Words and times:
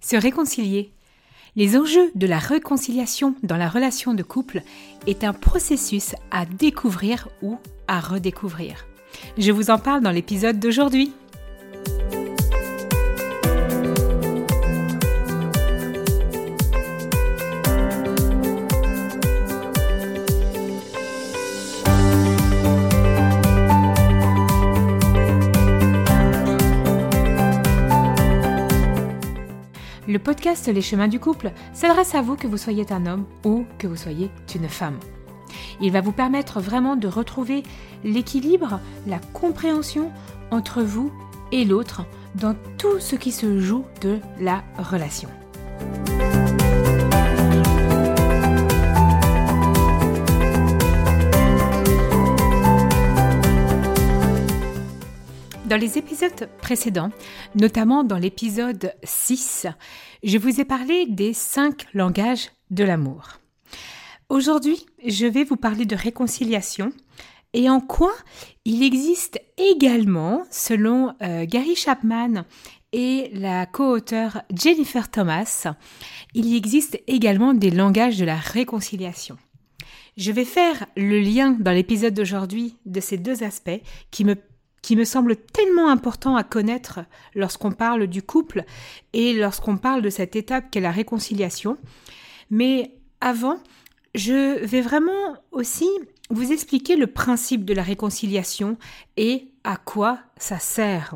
se 0.00 0.16
réconcilier. 0.16 0.92
Les 1.56 1.76
enjeux 1.76 2.10
de 2.14 2.26
la 2.26 2.38
réconciliation 2.38 3.34
dans 3.42 3.56
la 3.56 3.68
relation 3.68 4.14
de 4.14 4.22
couple 4.22 4.62
est 5.06 5.24
un 5.24 5.32
processus 5.32 6.14
à 6.30 6.46
découvrir 6.46 7.28
ou 7.42 7.58
à 7.88 8.00
redécouvrir. 8.00 8.86
Je 9.36 9.50
vous 9.50 9.70
en 9.70 9.78
parle 9.78 10.02
dans 10.02 10.12
l'épisode 10.12 10.60
d'aujourd'hui. 10.60 11.12
Le 30.10 30.18
podcast 30.18 30.66
Les 30.66 30.82
chemins 30.82 31.06
du 31.06 31.20
couple 31.20 31.52
s'adresse 31.72 32.16
à 32.16 32.20
vous 32.20 32.34
que 32.34 32.48
vous 32.48 32.56
soyez 32.56 32.84
un 32.90 33.06
homme 33.06 33.26
ou 33.44 33.64
que 33.78 33.86
vous 33.86 33.94
soyez 33.94 34.28
une 34.56 34.68
femme. 34.68 34.98
Il 35.80 35.92
va 35.92 36.00
vous 36.00 36.10
permettre 36.10 36.58
vraiment 36.58 36.96
de 36.96 37.06
retrouver 37.06 37.62
l'équilibre, 38.02 38.80
la 39.06 39.20
compréhension 39.32 40.10
entre 40.50 40.82
vous 40.82 41.12
et 41.52 41.64
l'autre 41.64 42.06
dans 42.34 42.56
tout 42.76 42.98
ce 42.98 43.14
qui 43.14 43.30
se 43.30 43.60
joue 43.60 43.84
de 44.00 44.18
la 44.40 44.64
relation. 44.78 45.28
Dans 55.70 55.76
les 55.76 55.98
épisodes 55.98 56.48
précédents, 56.60 57.12
notamment 57.54 58.02
dans 58.02 58.18
l'épisode 58.18 58.92
6, 59.04 59.68
je 60.24 60.36
vous 60.36 60.60
ai 60.60 60.64
parlé 60.64 61.06
des 61.06 61.32
cinq 61.32 61.86
langages 61.94 62.50
de 62.70 62.82
l'amour. 62.82 63.38
Aujourd'hui, 64.28 64.84
je 65.06 65.26
vais 65.26 65.44
vous 65.44 65.54
parler 65.54 65.84
de 65.84 65.94
réconciliation 65.94 66.90
et 67.52 67.70
en 67.70 67.78
quoi 67.78 68.12
il 68.64 68.82
existe 68.82 69.40
également, 69.58 70.42
selon 70.50 71.14
euh, 71.22 71.46
Gary 71.46 71.76
Chapman 71.76 72.42
et 72.92 73.30
la 73.32 73.64
co-auteure 73.64 74.42
Jennifer 74.52 75.08
Thomas, 75.08 75.68
il 76.34 76.52
existe 76.52 77.00
également 77.06 77.54
des 77.54 77.70
langages 77.70 78.18
de 78.18 78.24
la 78.24 78.34
réconciliation. 78.34 79.38
Je 80.16 80.32
vais 80.32 80.44
faire 80.44 80.86
le 80.96 81.20
lien 81.20 81.52
dans 81.52 81.70
l'épisode 81.70 82.14
d'aujourd'hui 82.14 82.74
de 82.86 82.98
ces 82.98 83.18
deux 83.18 83.44
aspects 83.44 83.80
qui 84.10 84.24
me 84.24 84.34
qui 84.82 84.96
me 84.96 85.04
semble 85.04 85.36
tellement 85.36 85.88
important 85.88 86.36
à 86.36 86.44
connaître 86.44 87.00
lorsqu'on 87.34 87.72
parle 87.72 88.06
du 88.06 88.22
couple 88.22 88.64
et 89.12 89.34
lorsqu'on 89.34 89.76
parle 89.76 90.02
de 90.02 90.10
cette 90.10 90.36
étape 90.36 90.70
qu'est 90.70 90.80
la 90.80 90.90
réconciliation. 90.90 91.78
Mais 92.50 92.94
avant, 93.20 93.58
je 94.14 94.64
vais 94.64 94.80
vraiment 94.80 95.36
aussi 95.52 95.88
vous 96.30 96.52
expliquer 96.52 96.96
le 96.96 97.06
principe 97.06 97.64
de 97.64 97.74
la 97.74 97.82
réconciliation 97.82 98.78
et 99.16 99.52
à 99.64 99.76
quoi 99.76 100.18
ça 100.36 100.58
sert. 100.58 101.14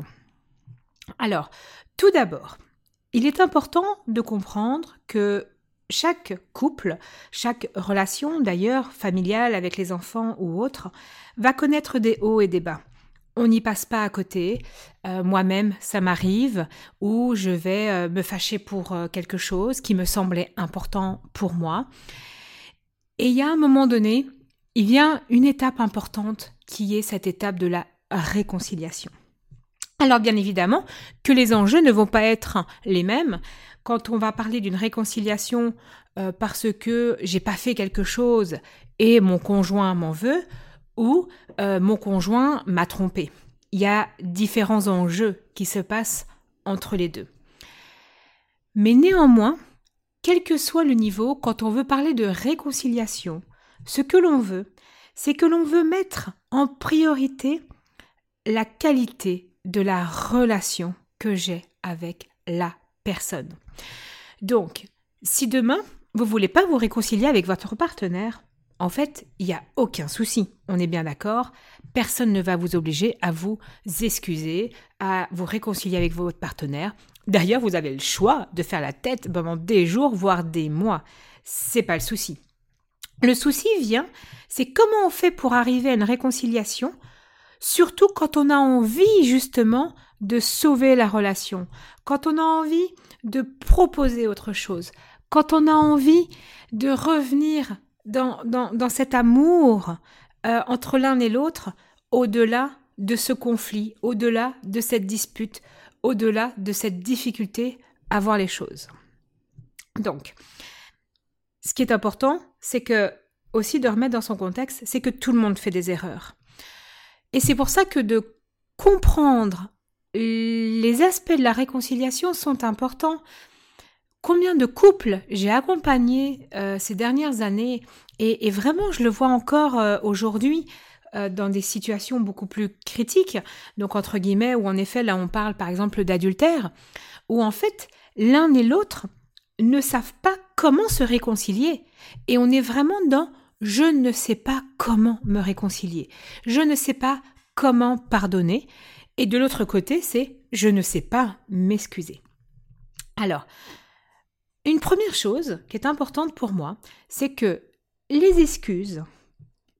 Alors, 1.19 1.49
tout 1.97 2.11
d'abord, 2.11 2.57
il 3.13 3.25
est 3.25 3.39
important 3.39 3.85
de 4.07 4.21
comprendre 4.21 4.97
que 5.07 5.47
chaque 5.89 6.37
couple, 6.53 6.97
chaque 7.31 7.69
relation 7.75 8.41
d'ailleurs 8.41 8.91
familiale 8.91 9.55
avec 9.55 9.77
les 9.77 9.91
enfants 9.91 10.35
ou 10.39 10.61
autre, 10.61 10.91
va 11.37 11.53
connaître 11.53 11.99
des 11.99 12.17
hauts 12.21 12.41
et 12.41 12.47
des 12.47 12.59
bas 12.59 12.81
on 13.35 13.47
n'y 13.47 13.61
passe 13.61 13.85
pas 13.85 14.03
à 14.03 14.09
côté. 14.09 14.61
Euh, 15.05 15.23
moi-même, 15.23 15.73
ça 15.79 16.01
m'arrive 16.01 16.67
où 17.01 17.35
je 17.35 17.49
vais 17.49 17.89
euh, 17.89 18.09
me 18.09 18.21
fâcher 18.21 18.59
pour 18.59 18.93
euh, 18.93 19.07
quelque 19.07 19.37
chose 19.37 19.81
qui 19.81 19.93
me 19.93 20.05
semblait 20.05 20.53
important 20.57 21.21
pour 21.33 21.53
moi. 21.53 21.87
Et 23.17 23.27
il 23.27 23.33
y 23.33 23.41
a 23.41 23.49
un 23.49 23.57
moment 23.57 23.87
donné, 23.87 24.25
il 24.75 24.97
a 24.97 25.21
une 25.29 25.45
étape 25.45 25.79
importante 25.79 26.53
qui 26.65 26.97
est 26.97 27.01
cette 27.01 27.27
étape 27.27 27.59
de 27.59 27.67
la 27.67 27.85
réconciliation. 28.11 29.11
Alors 29.99 30.19
bien 30.19 30.35
évidemment 30.35 30.83
que 31.23 31.31
les 31.31 31.53
enjeux 31.53 31.81
ne 31.81 31.91
vont 31.91 32.05
pas 32.05 32.23
être 32.23 32.65
les 32.83 33.03
mêmes 33.03 33.39
quand 33.83 34.09
on 34.09 34.17
va 34.17 34.33
parler 34.33 34.59
d'une 34.59 34.75
réconciliation 34.75 35.73
parce 36.39 36.67
que 36.73 37.17
j'ai 37.21 37.39
pas 37.39 37.53
fait 37.53 37.75
quelque 37.75 38.03
chose 38.03 38.57
et 38.99 39.21
mon 39.21 39.37
conjoint 39.37 39.93
m'en 39.95 40.11
veut, 40.11 40.43
ou 40.97 41.27
euh, 41.59 41.79
mon 41.79 41.97
conjoint 41.97 42.63
m'a 42.65 42.85
trompé. 42.85 43.31
Il 43.71 43.79
y 43.79 43.85
a 43.85 44.09
différents 44.21 44.87
enjeux 44.87 45.43
qui 45.53 45.65
se 45.65 45.79
passent 45.79 46.27
entre 46.65 46.95
les 46.95 47.09
deux. 47.09 47.27
Mais 48.73 48.93
néanmoins, 48.93 49.57
quel 50.21 50.43
que 50.43 50.57
soit 50.57 50.83
le 50.83 50.93
niveau, 50.93 51.35
quand 51.35 51.63
on 51.63 51.69
veut 51.69 51.83
parler 51.83 52.13
de 52.13 52.25
réconciliation, 52.25 53.41
ce 53.85 54.01
que 54.01 54.17
l'on 54.17 54.39
veut, 54.39 54.73
c'est 55.13 55.33
que 55.33 55.45
l'on 55.45 55.63
veut 55.63 55.83
mettre 55.83 56.31
en 56.51 56.67
priorité 56.67 57.61
la 58.45 58.65
qualité 58.65 59.49
de 59.63 59.81
la 59.81 60.05
relation 60.05 60.93
que 61.19 61.35
j'ai 61.35 61.65
avec 61.83 62.29
la 62.47 62.75
personne. 63.03 63.49
Donc, 64.41 64.85
si 65.21 65.47
demain, 65.47 65.79
vous 66.13 66.25
voulez 66.25 66.47
pas 66.47 66.65
vous 66.65 66.77
réconcilier 66.77 67.27
avec 67.27 67.45
votre 67.45 67.75
partenaire, 67.75 68.43
en 68.77 68.89
fait, 68.89 69.25
il 69.39 69.45
n'y 69.45 69.53
a 69.53 69.63
aucun 69.77 70.07
souci, 70.07 70.49
on 70.67 70.79
est 70.79 70.87
bien 70.87 71.05
d'accord. 71.05 71.51
Personne 71.93 72.33
ne 72.33 72.41
va 72.41 72.57
vous 72.57 72.75
obliger 72.75 73.17
à 73.21 73.31
vous 73.31 73.57
excuser, 74.01 74.73
à 74.99 75.27
vous 75.31 75.45
réconcilier 75.45 75.97
avec 75.97 76.13
votre 76.13 76.39
partenaire. 76.39 76.93
D'ailleurs, 77.27 77.61
vous 77.61 77.75
avez 77.75 77.93
le 77.93 77.99
choix 77.99 78.47
de 78.53 78.63
faire 78.63 78.81
la 78.81 78.91
tête 78.91 79.31
pendant 79.31 79.55
des 79.55 79.85
jours, 79.85 80.13
voire 80.13 80.43
des 80.43 80.69
mois. 80.69 81.03
C'est 81.43 81.83
pas 81.83 81.95
le 81.95 82.01
souci. 82.01 82.37
Le 83.21 83.33
souci 83.33 83.69
vient, 83.79 84.07
c'est 84.49 84.73
comment 84.73 85.07
on 85.07 85.09
fait 85.09 85.31
pour 85.31 85.53
arriver 85.53 85.91
à 85.91 85.93
une 85.93 86.03
réconciliation, 86.03 86.93
surtout 87.61 88.09
quand 88.13 88.35
on 88.35 88.49
a 88.49 88.57
envie 88.57 89.23
justement 89.23 89.95
de 90.19 90.39
sauver 90.39 90.95
la 90.95 91.07
relation, 91.07 91.67
quand 92.03 92.27
on 92.27 92.37
a 92.37 92.41
envie 92.41 92.93
de 93.23 93.41
proposer 93.41 94.27
autre 94.27 94.51
chose, 94.51 94.91
quand 95.29 95.53
on 95.53 95.67
a 95.67 95.73
envie 95.73 96.29
de 96.73 96.89
revenir 96.89 97.77
dans, 98.05 98.43
dans, 98.43 98.89
cet 98.89 99.13
amour 99.13 99.97
euh, 100.45 100.61
entre 100.67 100.97
l'un 100.97 101.19
et 101.19 101.29
l'autre, 101.29 101.71
au-delà 102.11 102.71
de 102.97 103.15
ce 103.15 103.33
conflit, 103.33 103.95
au-delà 104.01 104.53
de 104.63 104.79
cette 104.79 105.05
dispute, 105.05 105.61
au-delà 106.03 106.53
de 106.57 106.71
cette 106.71 106.99
difficulté 106.99 107.79
à 108.09 108.19
voir 108.19 108.37
les 108.37 108.47
choses. 108.47 108.87
Donc, 109.99 110.33
ce 111.61 111.73
qui 111.73 111.81
est 111.81 111.91
important, 111.91 112.39
c'est 112.59 112.81
que 112.81 113.11
aussi 113.53 113.79
de 113.79 113.87
remettre 113.87 114.13
dans 114.13 114.21
son 114.21 114.35
contexte, 114.35 114.83
c'est 114.85 115.01
que 115.01 115.09
tout 115.09 115.31
le 115.31 115.39
monde 115.39 115.57
fait 115.57 115.71
des 115.71 115.89
erreurs. 115.89 116.35
Et 117.33 117.39
c'est 117.39 117.55
pour 117.55 117.69
ça 117.69 117.85
que 117.85 117.99
de 117.99 118.35
comprendre 118.77 119.69
les 120.13 121.01
aspects 121.01 121.37
de 121.37 121.43
la 121.43 121.51
réconciliation 121.51 122.33
sont 122.33 122.63
importants 122.63 123.21
combien 124.25 124.55
de 124.55 124.65
couples 124.65 125.21
j'ai 125.29 125.51
accompagné 125.51 126.49
euh, 126.55 126.77
ces 126.79 126.95
dernières 126.95 127.41
années. 127.41 127.83
Et, 128.17 128.49
vraiment 128.49 128.91
je 128.91 129.03
le 129.03 129.09
vois 129.09 129.27
encore 129.27 129.79
euh, 129.79 129.99
aujourd'hui 130.01 130.65
euh, 131.13 131.29
dans 131.29 131.47
des 131.47 131.61
situations 131.61 132.19
beaucoup 132.19 132.47
plus 132.47 132.69
critiques, 132.87 133.37
donc 133.77 133.95
entre 133.95 134.17
guillemets 134.17 134.55
où 134.55 134.67
en 134.67 134.77
effet 134.77 135.03
là 135.03 135.15
on 135.15 135.27
parle 135.27 135.53
par 135.53 135.69
exemple 135.69 136.03
d'adultère, 136.03 136.71
où 137.29 137.43
en 137.43 137.51
fait 137.51 137.87
l'un 138.17 138.51
et 138.55 138.63
l'autre 138.63 139.05
ne 139.59 139.79
savent 139.79 140.13
pas 140.23 140.35
comment 140.55 140.87
se 140.87 141.03
réconcilier. 141.03 141.83
Et 142.27 142.39
on 142.39 142.49
est 142.49 142.61
vraiment 142.61 142.99
dans 143.07 143.29
je 143.61 143.83
ne 143.83 144.11
sais 144.11 144.35
pas 144.35 144.63
comment 144.79 145.19
me 145.23 145.39
réconcilier, 145.39 146.09
je 146.47 146.61
ne 146.61 146.73
sais 146.73 146.95
pas 146.95 147.21
comment 147.53 147.99
pardonner. 147.99 148.67
Et 149.17 149.27
de 149.27 149.37
l'autre 149.37 149.65
côté 149.65 150.01
c'est 150.01 150.37
je 150.51 150.69
ne 150.69 150.81
sais 150.81 151.01
pas 151.01 151.37
m'excuser. 151.47 152.21
Alors, 153.17 153.45
une 154.65 154.79
première 154.79 155.13
chose 155.13 155.59
qui 155.69 155.77
est 155.77 155.85
importante 155.85 156.35
pour 156.35 156.53
moi, 156.53 156.77
c'est 157.07 157.33
que 157.33 157.63
les 158.09 158.39
excuses 158.39 159.03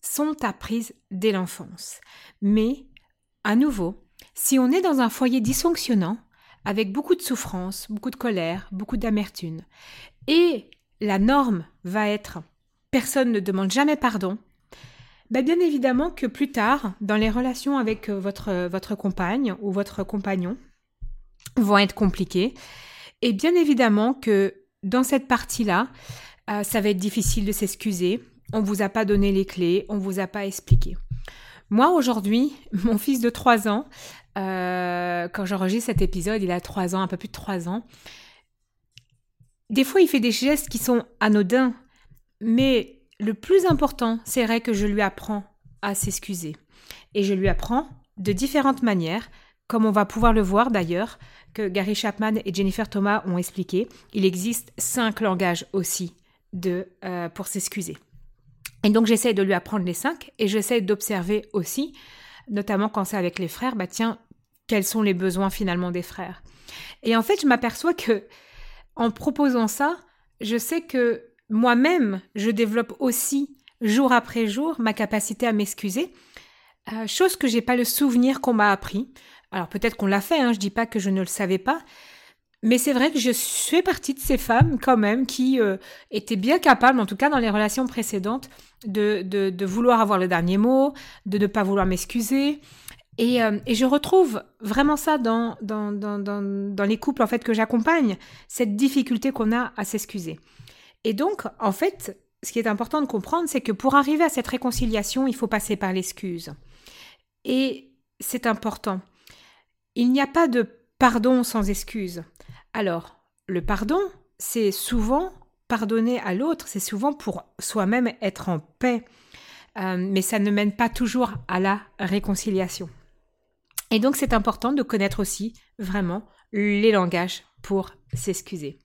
sont 0.02 0.36
apprises 0.44 0.94
dès 1.12 1.32
l'enfance. 1.32 2.00
Mais, 2.42 2.86
à 3.44 3.56
nouveau, 3.56 4.04
si 4.34 4.60
on 4.60 4.72
est 4.72 4.82
dans 4.82 5.00
un 5.00 5.10
foyer 5.10 5.42
dysfonctionnant, 5.42 6.18
avec 6.64 6.92
beaucoup 6.92 7.16
de 7.16 7.22
souffrance, 7.22 7.88
beaucoup 7.90 8.10
de 8.10 8.16
colère, 8.16 8.68
beaucoup 8.72 8.98
d'amertume, 8.98 9.62
et 10.28 10.70
la 11.02 11.20
norme 11.20 11.66
va 11.84 12.10
être 12.10 12.40
personne 12.96 13.34
ne 13.34 13.42
demande 13.42 13.72
jamais 13.72 13.98
pardon, 13.98 14.38
ben 15.30 15.44
bien 15.44 15.60
évidemment 15.60 16.12
que 16.12 16.28
plus 16.28 16.52
tard, 16.52 16.94
dans 17.02 17.18
les 17.18 17.30
relations 17.30 17.78
avec 17.78 18.10
votre, 18.10 18.68
votre 18.68 18.96
compagne 18.96 19.54
ou 19.60 19.72
votre 19.72 20.04
compagnon, 20.04 20.56
vont 21.58 21.78
être 21.78 21.94
compliquées. 21.94 22.54
Et 23.22 23.34
bien 23.34 23.54
évidemment 23.56 24.14
que 24.14 24.54
dans 24.86 25.04
cette 25.04 25.28
partie-là, 25.28 25.88
euh, 26.50 26.64
ça 26.64 26.80
va 26.80 26.90
être 26.90 26.98
difficile 26.98 27.44
de 27.44 27.52
s'excuser. 27.52 28.24
On 28.54 28.62
vous 28.62 28.82
a 28.82 28.90
pas 28.90 29.04
donné 29.04 29.32
les 29.32 29.46
clés, 29.46 29.86
on 29.90 29.98
vous 29.98 30.20
a 30.20 30.28
pas 30.28 30.46
expliqué. 30.46 30.96
Moi 31.70 31.90
aujourd'hui, 31.90 32.54
mon 32.72 32.98
fils 32.98 33.20
de 33.20 33.30
3 33.30 33.68
ans, 33.68 33.86
euh, 34.38 35.28
quand 35.28 35.46
j'enregistre 35.46 35.88
cet 35.88 36.02
épisode, 36.02 36.42
il 36.42 36.52
a 36.52 36.62
3 36.62 36.96
ans, 36.96 37.02
un 37.02 37.08
peu 37.08 37.18
plus 37.18 37.28
de 37.28 37.34
3 37.34 37.68
ans. 37.68 37.86
des 39.72 39.84
fois, 39.84 40.02
il 40.02 40.08
fait 40.08 40.20
des 40.20 40.32
gestes 40.32 40.70
qui 40.70 40.78
sont 40.78 41.04
anodins, 41.20 41.74
mais 42.40 43.02
le 43.20 43.34
plus 43.34 43.66
important, 43.66 44.20
c'est 44.24 44.46
vrai 44.46 44.62
que 44.62 44.74
je 44.74 44.86
lui 44.86 45.02
apprends 45.02 45.44
à 45.82 45.96
s'excuser. 45.96 46.56
Et 47.16 47.24
je 47.24 47.34
lui 47.34 47.48
apprends 47.48 47.90
de 48.18 48.32
différentes 48.34 48.84
manières, 48.84 49.32
comme 49.68 49.86
on 49.86 49.92
va 49.92 50.06
pouvoir 50.06 50.34
le 50.34 50.42
voir 50.42 50.70
d'ailleurs, 50.70 51.18
que 51.56 51.68
Gary 51.68 51.96
Chapman 51.96 52.34
et 52.46 52.54
Jennifer 52.54 52.88
Thomas 52.88 53.24
ont 53.26 53.40
expliqué. 53.40 53.88
Il 54.14 54.26
existe 54.26 54.72
cinq 54.78 55.22
langages 55.22 55.66
aussi 55.74 56.14
de, 56.54 56.88
euh, 57.04 57.30
pour 57.30 57.48
s'excuser. 57.48 57.98
Et 58.84 58.90
donc 58.90 59.08
j'essaie 59.08 59.34
de 59.34 59.42
lui 59.42 59.54
apprendre 59.54 59.86
les 59.86 59.96
cinq 59.96 60.32
et 60.38 60.48
j'essaie 60.48 60.82
d'observer 60.82 61.48
aussi, 61.54 61.98
notamment 62.50 62.90
quand 62.90 63.06
c'est 63.06 63.18
avec 63.18 63.40
les 63.40 63.48
frères, 63.48 63.76
bah 63.76 63.88
tiens, 63.88 64.20
quels 64.68 64.84
sont 64.84 65.02
les 65.02 65.16
besoins 65.16 65.50
finalement 65.50 65.90
des 65.90 66.04
frères. 66.04 66.44
Et 67.02 67.16
en 67.16 67.24
fait, 67.24 67.42
je 67.42 67.48
m'aperçois 67.48 67.94
que 67.94 68.24
en 68.96 69.10
proposant 69.10 69.68
ça, 69.68 69.98
je 70.42 70.58
sais 70.58 70.82
que 70.82 71.24
moi-même, 71.50 72.22
je 72.36 72.52
développe 72.52 72.96
aussi 73.00 73.58
jour 73.82 74.12
après 74.12 74.48
jour 74.48 74.76
ma 74.80 74.94
capacité 74.94 75.48
à 75.48 75.54
m'excuser, 75.54 76.12
euh, 76.94 77.08
chose 77.08 77.36
que 77.36 77.48
j'ai 77.48 77.62
pas 77.62 77.76
le 77.76 77.84
souvenir 77.84 78.42
qu'on 78.42 78.54
m'a 78.54 78.72
appris. 78.72 79.12
Alors 79.56 79.70
peut-être 79.70 79.96
qu'on 79.96 80.06
l'a 80.06 80.20
fait, 80.20 80.38
hein, 80.38 80.52
je 80.52 80.60
dis 80.60 80.70
pas 80.70 80.86
que 80.86 81.00
je 81.00 81.10
ne 81.10 81.22
le 81.22 81.28
savais 81.28 81.58
pas, 81.58 81.80
mais 82.62 82.78
c'est 82.78 82.92
vrai 82.92 83.10
que 83.10 83.20
je 83.20 83.32
fais 83.32 83.82
partie 83.82 84.14
de 84.14 84.20
ces 84.20 84.38
femmes 84.38 84.78
quand 84.82 84.98
même 84.98 85.26
qui 85.26 85.62
euh, 85.62 85.78
étaient 86.12 86.36
bien 86.36 86.60
capables, 86.60 87.00
en 87.00 87.06
tout 87.06 87.16
cas 87.16 87.30
dans 87.30 87.40
les 87.40 87.50
relations 87.50 87.88
précédentes, 87.88 88.50
de, 88.86 89.22
de, 89.22 89.66
vouloir 89.66 90.02
avoir 90.02 90.20
le 90.20 90.28
dernier 90.28 90.58
mot, 90.58 90.94
de 91.26 91.38
ne 91.38 91.48
pas 91.48 91.64
vouloir 91.64 91.86
m'excuser. 91.86 92.60
Et, 93.18 93.42
euh, 93.42 93.60
et, 93.66 93.76
je 93.76 93.86
retrouve 93.86 94.44
vraiment 94.60 94.98
ça 94.98 95.18
dans, 95.18 95.56
dans, 95.62 95.94
dans, 95.94 96.20
dans, 96.20 96.84
les 96.84 96.98
couples 96.98 97.24
en 97.24 97.28
fait 97.28 97.42
que 97.42 97.54
j'accompagne, 97.54 98.18
cette 98.50 98.76
difficulté 98.76 99.32
qu'on 99.32 99.54
a 99.54 99.72
à 99.78 99.86
s'excuser. 99.86 100.38
Et 101.06 101.14
donc, 101.14 101.44
en 101.62 101.72
fait, 101.72 102.20
ce 102.44 102.52
qui 102.52 102.60
est 102.60 102.68
important 102.68 103.00
de 103.00 103.08
comprendre, 103.08 103.48
c'est 103.48 103.62
que 103.62 103.72
pour 103.72 103.96
arriver 103.96 104.26
à 104.26 104.30
cette 104.30 104.48
réconciliation, 104.48 105.28
il 105.28 105.36
faut 105.36 105.48
passer 105.48 105.78
par 105.78 105.94
l'excuse. 105.94 106.54
Et 107.46 107.94
c'est 108.20 108.48
important. 108.48 109.00
Il 109.96 110.12
n'y 110.12 110.22
a 110.22 110.28
pas 110.28 110.48
de 110.48 110.68
pardon 111.00 111.44
sans 111.44 111.70
excuse. 111.70 112.24
Alors, 112.74 113.20
le 113.48 113.64
pardon, 113.64 114.00
c'est 114.38 114.72
souvent 114.72 115.32
pardonner 115.68 116.20
à 116.20 116.34
l'autre, 116.34 116.68
c'est 116.68 116.80
souvent 116.80 117.14
pour 117.14 117.44
soi-même 117.60 118.12
être 118.22 118.50
en 118.50 118.60
paix, 118.60 119.04
euh, 119.78 119.98
mais 119.98 120.22
ça 120.22 120.40
ne 120.40 120.52
mène 120.52 120.76
pas 120.76 120.90
toujours 120.90 121.34
à 121.48 121.60
la 121.60 121.82
réconciliation. 122.00 122.90
Et 123.92 124.00
donc 124.00 124.16
c'est 124.16 124.34
important 124.34 124.74
de 124.74 124.84
connaître 124.84 125.20
aussi 125.20 125.54
vraiment 125.80 126.26
les 126.52 126.92
langages 126.92 127.44
pour 127.62 127.92
s'excuser. 128.14 128.80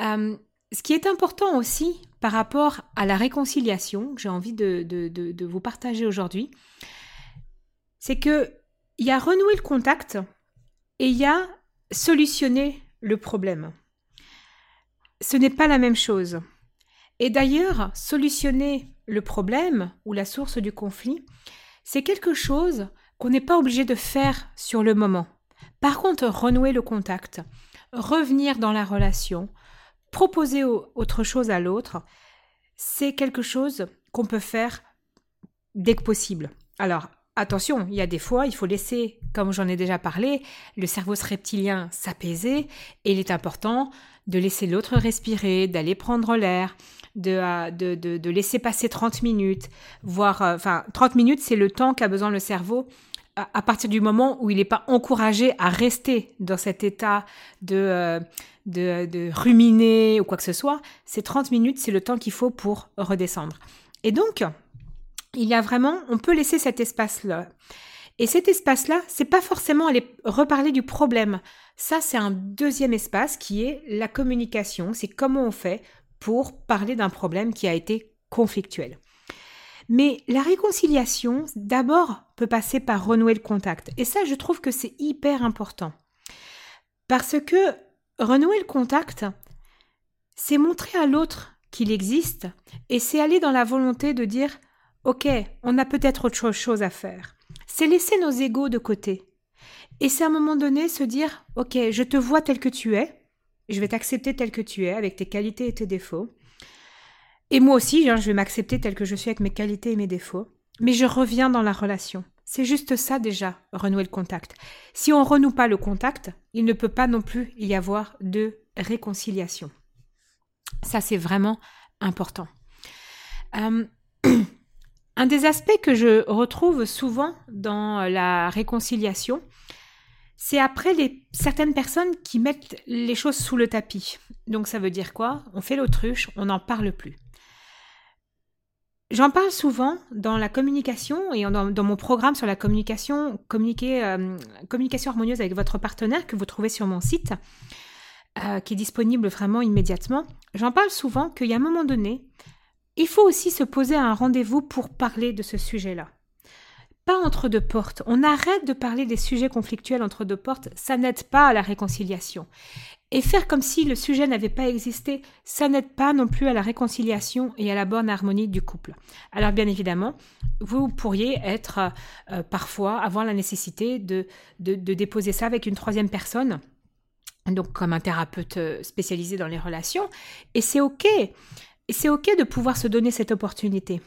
Euh, 0.00 0.36
ce 0.72 0.82
qui 0.82 0.92
est 0.92 1.06
important 1.06 1.56
aussi 1.56 2.02
par 2.20 2.32
rapport 2.32 2.82
à 2.96 3.06
la 3.06 3.16
réconciliation, 3.16 4.14
j'ai 4.16 4.28
envie 4.28 4.52
de, 4.52 5.44
vous 5.44 5.60
partager 5.60 6.06
aujourd'hui, 6.06 6.50
c'est 7.98 8.18
que 8.18 8.52
il 8.98 9.06
y 9.06 9.10
a 9.10 9.18
renouer 9.18 9.54
le 9.56 9.62
contact 9.62 10.18
et 10.98 11.08
il 11.08 11.16
y 11.16 11.24
a 11.24 11.48
solutionner 11.92 12.82
le 13.00 13.16
problème. 13.16 13.72
Ce 15.20 15.36
n'est 15.36 15.50
pas 15.50 15.66
la 15.66 15.78
même 15.78 15.96
chose. 15.96 16.40
Et 17.18 17.30
d'ailleurs, 17.30 17.90
solutionner 17.94 18.94
le 19.06 19.22
problème 19.22 19.92
ou 20.04 20.12
la 20.12 20.24
source 20.24 20.58
du 20.58 20.72
conflit, 20.72 21.24
c'est 21.84 22.02
quelque 22.02 22.34
chose 22.34 22.88
qu'on 23.18 23.30
n'est 23.30 23.40
pas 23.40 23.58
obligé 23.58 23.84
de 23.84 23.94
faire 23.94 24.50
sur 24.56 24.82
le 24.82 24.94
moment. 24.94 25.26
Par 25.80 26.00
contre, 26.00 26.26
renouer 26.26 26.72
le 26.72 26.82
contact, 26.82 27.40
revenir 27.92 28.58
dans 28.58 28.72
la 28.72 28.84
relation, 28.84 29.48
proposer 30.10 30.64
autre 30.64 31.22
chose 31.22 31.50
à 31.50 31.60
l'autre, 31.60 32.02
c'est 32.76 33.14
quelque 33.14 33.42
chose 33.42 33.86
qu'on 34.12 34.24
peut 34.24 34.38
faire 34.38 34.82
dès 35.74 35.94
que 35.94 36.02
possible. 36.02 36.50
Alors, 36.78 37.08
attention, 37.36 37.86
il 37.88 37.94
y 37.94 38.00
a 38.00 38.06
des 38.06 38.18
fois, 38.18 38.46
il 38.46 38.54
faut 38.54 38.66
laisser, 38.66 39.18
comme 39.32 39.52
j'en 39.52 39.68
ai 39.68 39.76
déjà 39.76 39.98
parlé, 39.98 40.42
le 40.76 40.86
cerveau 40.86 41.14
reptilien 41.22 41.88
s'apaiser 41.92 42.66
et 43.04 43.12
il 43.12 43.18
est 43.18 43.30
important 43.30 43.90
de 44.26 44.38
laisser 44.38 44.66
l'autre 44.66 44.96
respirer, 44.96 45.68
d'aller 45.68 45.94
prendre 45.94 46.36
l'air, 46.36 46.76
de, 47.14 47.70
de, 47.70 47.94
de, 47.94 48.30
laisser 48.30 48.58
passer 48.58 48.88
30 48.88 49.22
minutes, 49.22 49.68
voire, 50.02 50.42
euh, 50.42 50.56
enfin, 50.56 50.84
30 50.92 51.14
minutes, 51.14 51.40
c'est 51.40 51.56
le 51.56 51.70
temps 51.70 51.94
qu'a 51.94 52.08
besoin 52.08 52.30
le 52.30 52.38
cerveau 52.38 52.88
à, 53.36 53.60
partir 53.62 53.90
du 53.90 54.00
moment 54.00 54.38
où 54.42 54.50
il 54.50 54.56
n'est 54.56 54.64
pas 54.64 54.84
encouragé 54.86 55.52
à 55.58 55.68
rester 55.68 56.34
dans 56.40 56.56
cet 56.56 56.84
état 56.84 57.26
de, 57.60 57.76
euh, 57.76 58.20
de, 58.64 59.04
de, 59.04 59.30
ruminer 59.30 60.20
ou 60.20 60.24
quoi 60.24 60.38
que 60.38 60.42
ce 60.42 60.54
soit, 60.54 60.80
ces 61.04 61.22
30 61.22 61.50
minutes, 61.50 61.78
c'est 61.78 61.90
le 61.90 62.00
temps 62.00 62.16
qu'il 62.16 62.32
faut 62.32 62.50
pour 62.50 62.88
redescendre. 62.96 63.58
Et 64.04 64.12
donc, 64.12 64.42
il 65.36 65.48
y 65.48 65.54
a 65.54 65.60
vraiment, 65.60 66.00
on 66.08 66.18
peut 66.18 66.34
laisser 66.34 66.58
cet 66.58 66.80
espace-là. 66.80 67.48
Et 68.18 68.26
cet 68.26 68.48
espace-là, 68.48 69.02
c'est 69.08 69.26
pas 69.26 69.42
forcément 69.42 69.86
aller 69.86 70.16
reparler 70.24 70.72
du 70.72 70.82
problème. 70.82 71.40
Ça, 71.76 72.00
c'est 72.00 72.16
un 72.16 72.30
deuxième 72.30 72.94
espace 72.94 73.36
qui 73.36 73.64
est 73.64 73.82
la 73.88 74.08
communication. 74.08 74.94
C'est 74.94 75.08
comment 75.08 75.44
on 75.44 75.50
fait 75.50 75.82
pour 76.18 76.64
parler 76.64 76.96
d'un 76.96 77.10
problème 77.10 77.52
qui 77.52 77.68
a 77.68 77.74
été 77.74 78.14
conflictuel. 78.30 78.98
Mais 79.88 80.22
la 80.26 80.42
réconciliation, 80.42 81.44
d'abord, 81.54 82.22
peut 82.34 82.46
passer 82.46 82.80
par 82.80 83.04
renouer 83.04 83.34
le 83.34 83.40
contact. 83.40 83.90
Et 83.98 84.04
ça, 84.04 84.24
je 84.24 84.34
trouve 84.34 84.60
que 84.60 84.70
c'est 84.70 84.94
hyper 84.98 85.44
important. 85.44 85.92
Parce 87.06 87.36
que 87.46 87.56
renouer 88.18 88.58
le 88.58 88.64
contact, 88.64 89.26
c'est 90.34 90.58
montrer 90.58 90.98
à 90.98 91.06
l'autre 91.06 91.52
qu'il 91.70 91.92
existe 91.92 92.46
et 92.88 92.98
c'est 92.98 93.20
aller 93.20 93.38
dans 93.38 93.52
la 93.52 93.64
volonté 93.64 94.14
de 94.14 94.24
dire 94.24 94.58
Ok, 95.06 95.28
on 95.62 95.78
a 95.78 95.84
peut-être 95.84 96.24
autre 96.24 96.50
chose 96.50 96.82
à 96.82 96.90
faire. 96.90 97.36
C'est 97.68 97.86
laisser 97.86 98.18
nos 98.18 98.32
égaux 98.32 98.68
de 98.68 98.76
côté. 98.76 99.22
Et 100.00 100.08
c'est 100.08 100.24
à 100.24 100.26
un 100.26 100.30
moment 100.30 100.56
donné 100.56 100.88
se 100.88 101.04
dire 101.04 101.46
Ok, 101.54 101.78
je 101.92 102.02
te 102.02 102.16
vois 102.16 102.42
tel 102.42 102.58
que 102.58 102.68
tu 102.68 102.96
es, 102.96 103.22
je 103.68 103.78
vais 103.78 103.86
t'accepter 103.86 104.34
tel 104.34 104.50
que 104.50 104.60
tu 104.60 104.86
es, 104.86 104.92
avec 104.92 105.14
tes 105.14 105.26
qualités 105.26 105.68
et 105.68 105.72
tes 105.72 105.86
défauts. 105.86 106.34
Et 107.50 107.60
moi 107.60 107.76
aussi, 107.76 108.10
hein, 108.10 108.16
je 108.16 108.26
vais 108.26 108.34
m'accepter 108.34 108.80
tel 108.80 108.96
que 108.96 109.04
je 109.04 109.14
suis 109.14 109.30
avec 109.30 109.38
mes 109.38 109.50
qualités 109.50 109.92
et 109.92 109.96
mes 109.96 110.08
défauts. 110.08 110.48
Mais 110.80 110.92
je 110.92 111.06
reviens 111.06 111.50
dans 111.50 111.62
la 111.62 111.72
relation. 111.72 112.24
C'est 112.44 112.64
juste 112.64 112.96
ça 112.96 113.20
déjà, 113.20 113.60
renouer 113.72 114.02
le 114.02 114.08
contact. 114.08 114.56
Si 114.92 115.12
on 115.12 115.22
renoue 115.22 115.52
pas 115.52 115.68
le 115.68 115.76
contact, 115.76 116.32
il 116.52 116.64
ne 116.64 116.72
peut 116.72 116.88
pas 116.88 117.06
non 117.06 117.22
plus 117.22 117.52
y 117.56 117.76
avoir 117.76 118.16
de 118.20 118.58
réconciliation. 118.76 119.70
Ça, 120.82 121.00
c'est 121.00 121.16
vraiment 121.16 121.60
important. 122.00 122.48
un 125.16 125.26
des 125.26 125.46
aspects 125.46 125.80
que 125.82 125.94
je 125.94 126.28
retrouve 126.28 126.84
souvent 126.84 127.34
dans 127.48 128.02
la 128.10 128.50
réconciliation, 128.50 129.40
c'est 130.36 130.60
après 130.60 130.94
certaines 131.32 131.72
personnes 131.72 132.14
qui 132.22 132.38
mettent 132.38 132.80
les 132.86 133.14
choses 133.14 133.36
sous 133.36 133.56
le 133.56 133.68
tapis. 133.68 134.18
Donc 134.46 134.68
ça 134.68 134.78
veut 134.78 134.90
dire 134.90 135.14
quoi? 135.14 135.42
On 135.54 135.60
fait 135.60 135.76
l'autruche, 135.76 136.30
on 136.36 136.46
n'en 136.46 136.60
parle 136.60 136.92
plus. 136.92 137.16
J'en 139.12 139.30
parle 139.30 139.52
souvent 139.52 139.98
dans 140.10 140.36
la 140.36 140.48
communication 140.48 141.32
et 141.32 141.44
dans, 141.44 141.84
mon 141.84 141.96
programme 141.96 142.34
sur 142.34 142.46
la 142.46 142.56
communication, 142.56 143.38
euh, 143.54 144.38
communication 144.68 145.10
harmonieuse 145.12 145.40
avec 145.40 145.54
votre 145.54 145.78
partenaire 145.78 146.26
que 146.26 146.34
vous 146.34 146.44
trouvez 146.44 146.68
sur 146.68 146.88
mon 146.88 147.00
site, 147.00 147.32
euh, 148.44 148.58
qui 148.58 148.74
est 148.74 148.76
disponible 148.76 149.28
vraiment 149.28 149.62
immédiatement. 149.62 150.24
J'en 150.54 150.72
parle 150.72 150.90
souvent 150.90 151.30
qu'il 151.30 151.46
y 151.46 151.52
a 151.52 151.56
un 151.56 151.60
moment 151.60 151.84
donné, 151.84 152.24
il 152.96 153.06
faut 153.06 153.22
aussi 153.22 153.50
se 153.50 153.64
poser 153.64 153.94
à 153.94 154.04
un 154.04 154.14
rendez-vous 154.14 154.62
pour 154.62 154.88
parler 154.88 155.32
de 155.32 155.42
ce 155.42 155.58
sujet-là. 155.58 156.08
Pas 157.04 157.18
entre 157.24 157.48
deux 157.48 157.60
portes. 157.60 158.02
On 158.06 158.24
arrête 158.24 158.66
de 158.66 158.72
parler 158.72 159.06
des 159.06 159.16
sujets 159.16 159.48
conflictuels 159.48 160.02
entre 160.02 160.24
deux 160.24 160.36
portes, 160.36 160.68
ça 160.74 160.96
n'aide 160.96 161.22
pas 161.22 161.46
à 161.46 161.52
la 161.52 161.62
réconciliation. 161.62 162.46
Et 163.12 163.22
faire 163.22 163.46
comme 163.46 163.62
si 163.62 163.84
le 163.84 163.94
sujet 163.94 164.26
n'avait 164.26 164.48
pas 164.48 164.68
existé, 164.68 165.22
ça 165.44 165.68
n'aide 165.68 165.94
pas 165.94 166.12
non 166.12 166.26
plus 166.26 166.48
à 166.48 166.52
la 166.52 166.62
réconciliation 166.62 167.52
et 167.56 167.70
à 167.70 167.76
la 167.76 167.84
bonne 167.84 168.10
harmonie 168.10 168.48
du 168.48 168.60
couple. 168.60 168.94
Alors 169.30 169.52
bien 169.52 169.68
évidemment, 169.68 170.16
vous 170.60 170.88
pourriez 170.88 171.38
être 171.44 171.92
euh, 172.32 172.42
parfois 172.42 172.98
avoir 172.98 173.24
la 173.24 173.34
nécessité 173.34 174.00
de, 174.00 174.26
de, 174.58 174.74
déposer 174.94 175.30
ça 175.30 175.46
avec 175.46 175.66
une 175.66 175.76
troisième 175.76 176.08
personne, 176.08 176.58
donc 177.46 177.72
comme 177.72 177.92
un 177.92 178.00
thérapeute 178.00 178.56
euh, 178.56 178.82
spécialisé 178.82 179.36
dans 179.36 179.46
les 179.46 179.58
relations, 179.58 180.08
et 180.54 180.60
c'est 180.60 180.80
ok. 180.80 181.06
C'est 181.88 182.08
ok 182.08 182.30
de 182.38 182.44
pouvoir 182.44 182.76
se 182.76 182.88
donner 182.88 183.10
cette 183.10 183.30
opportunité. 183.30 184.00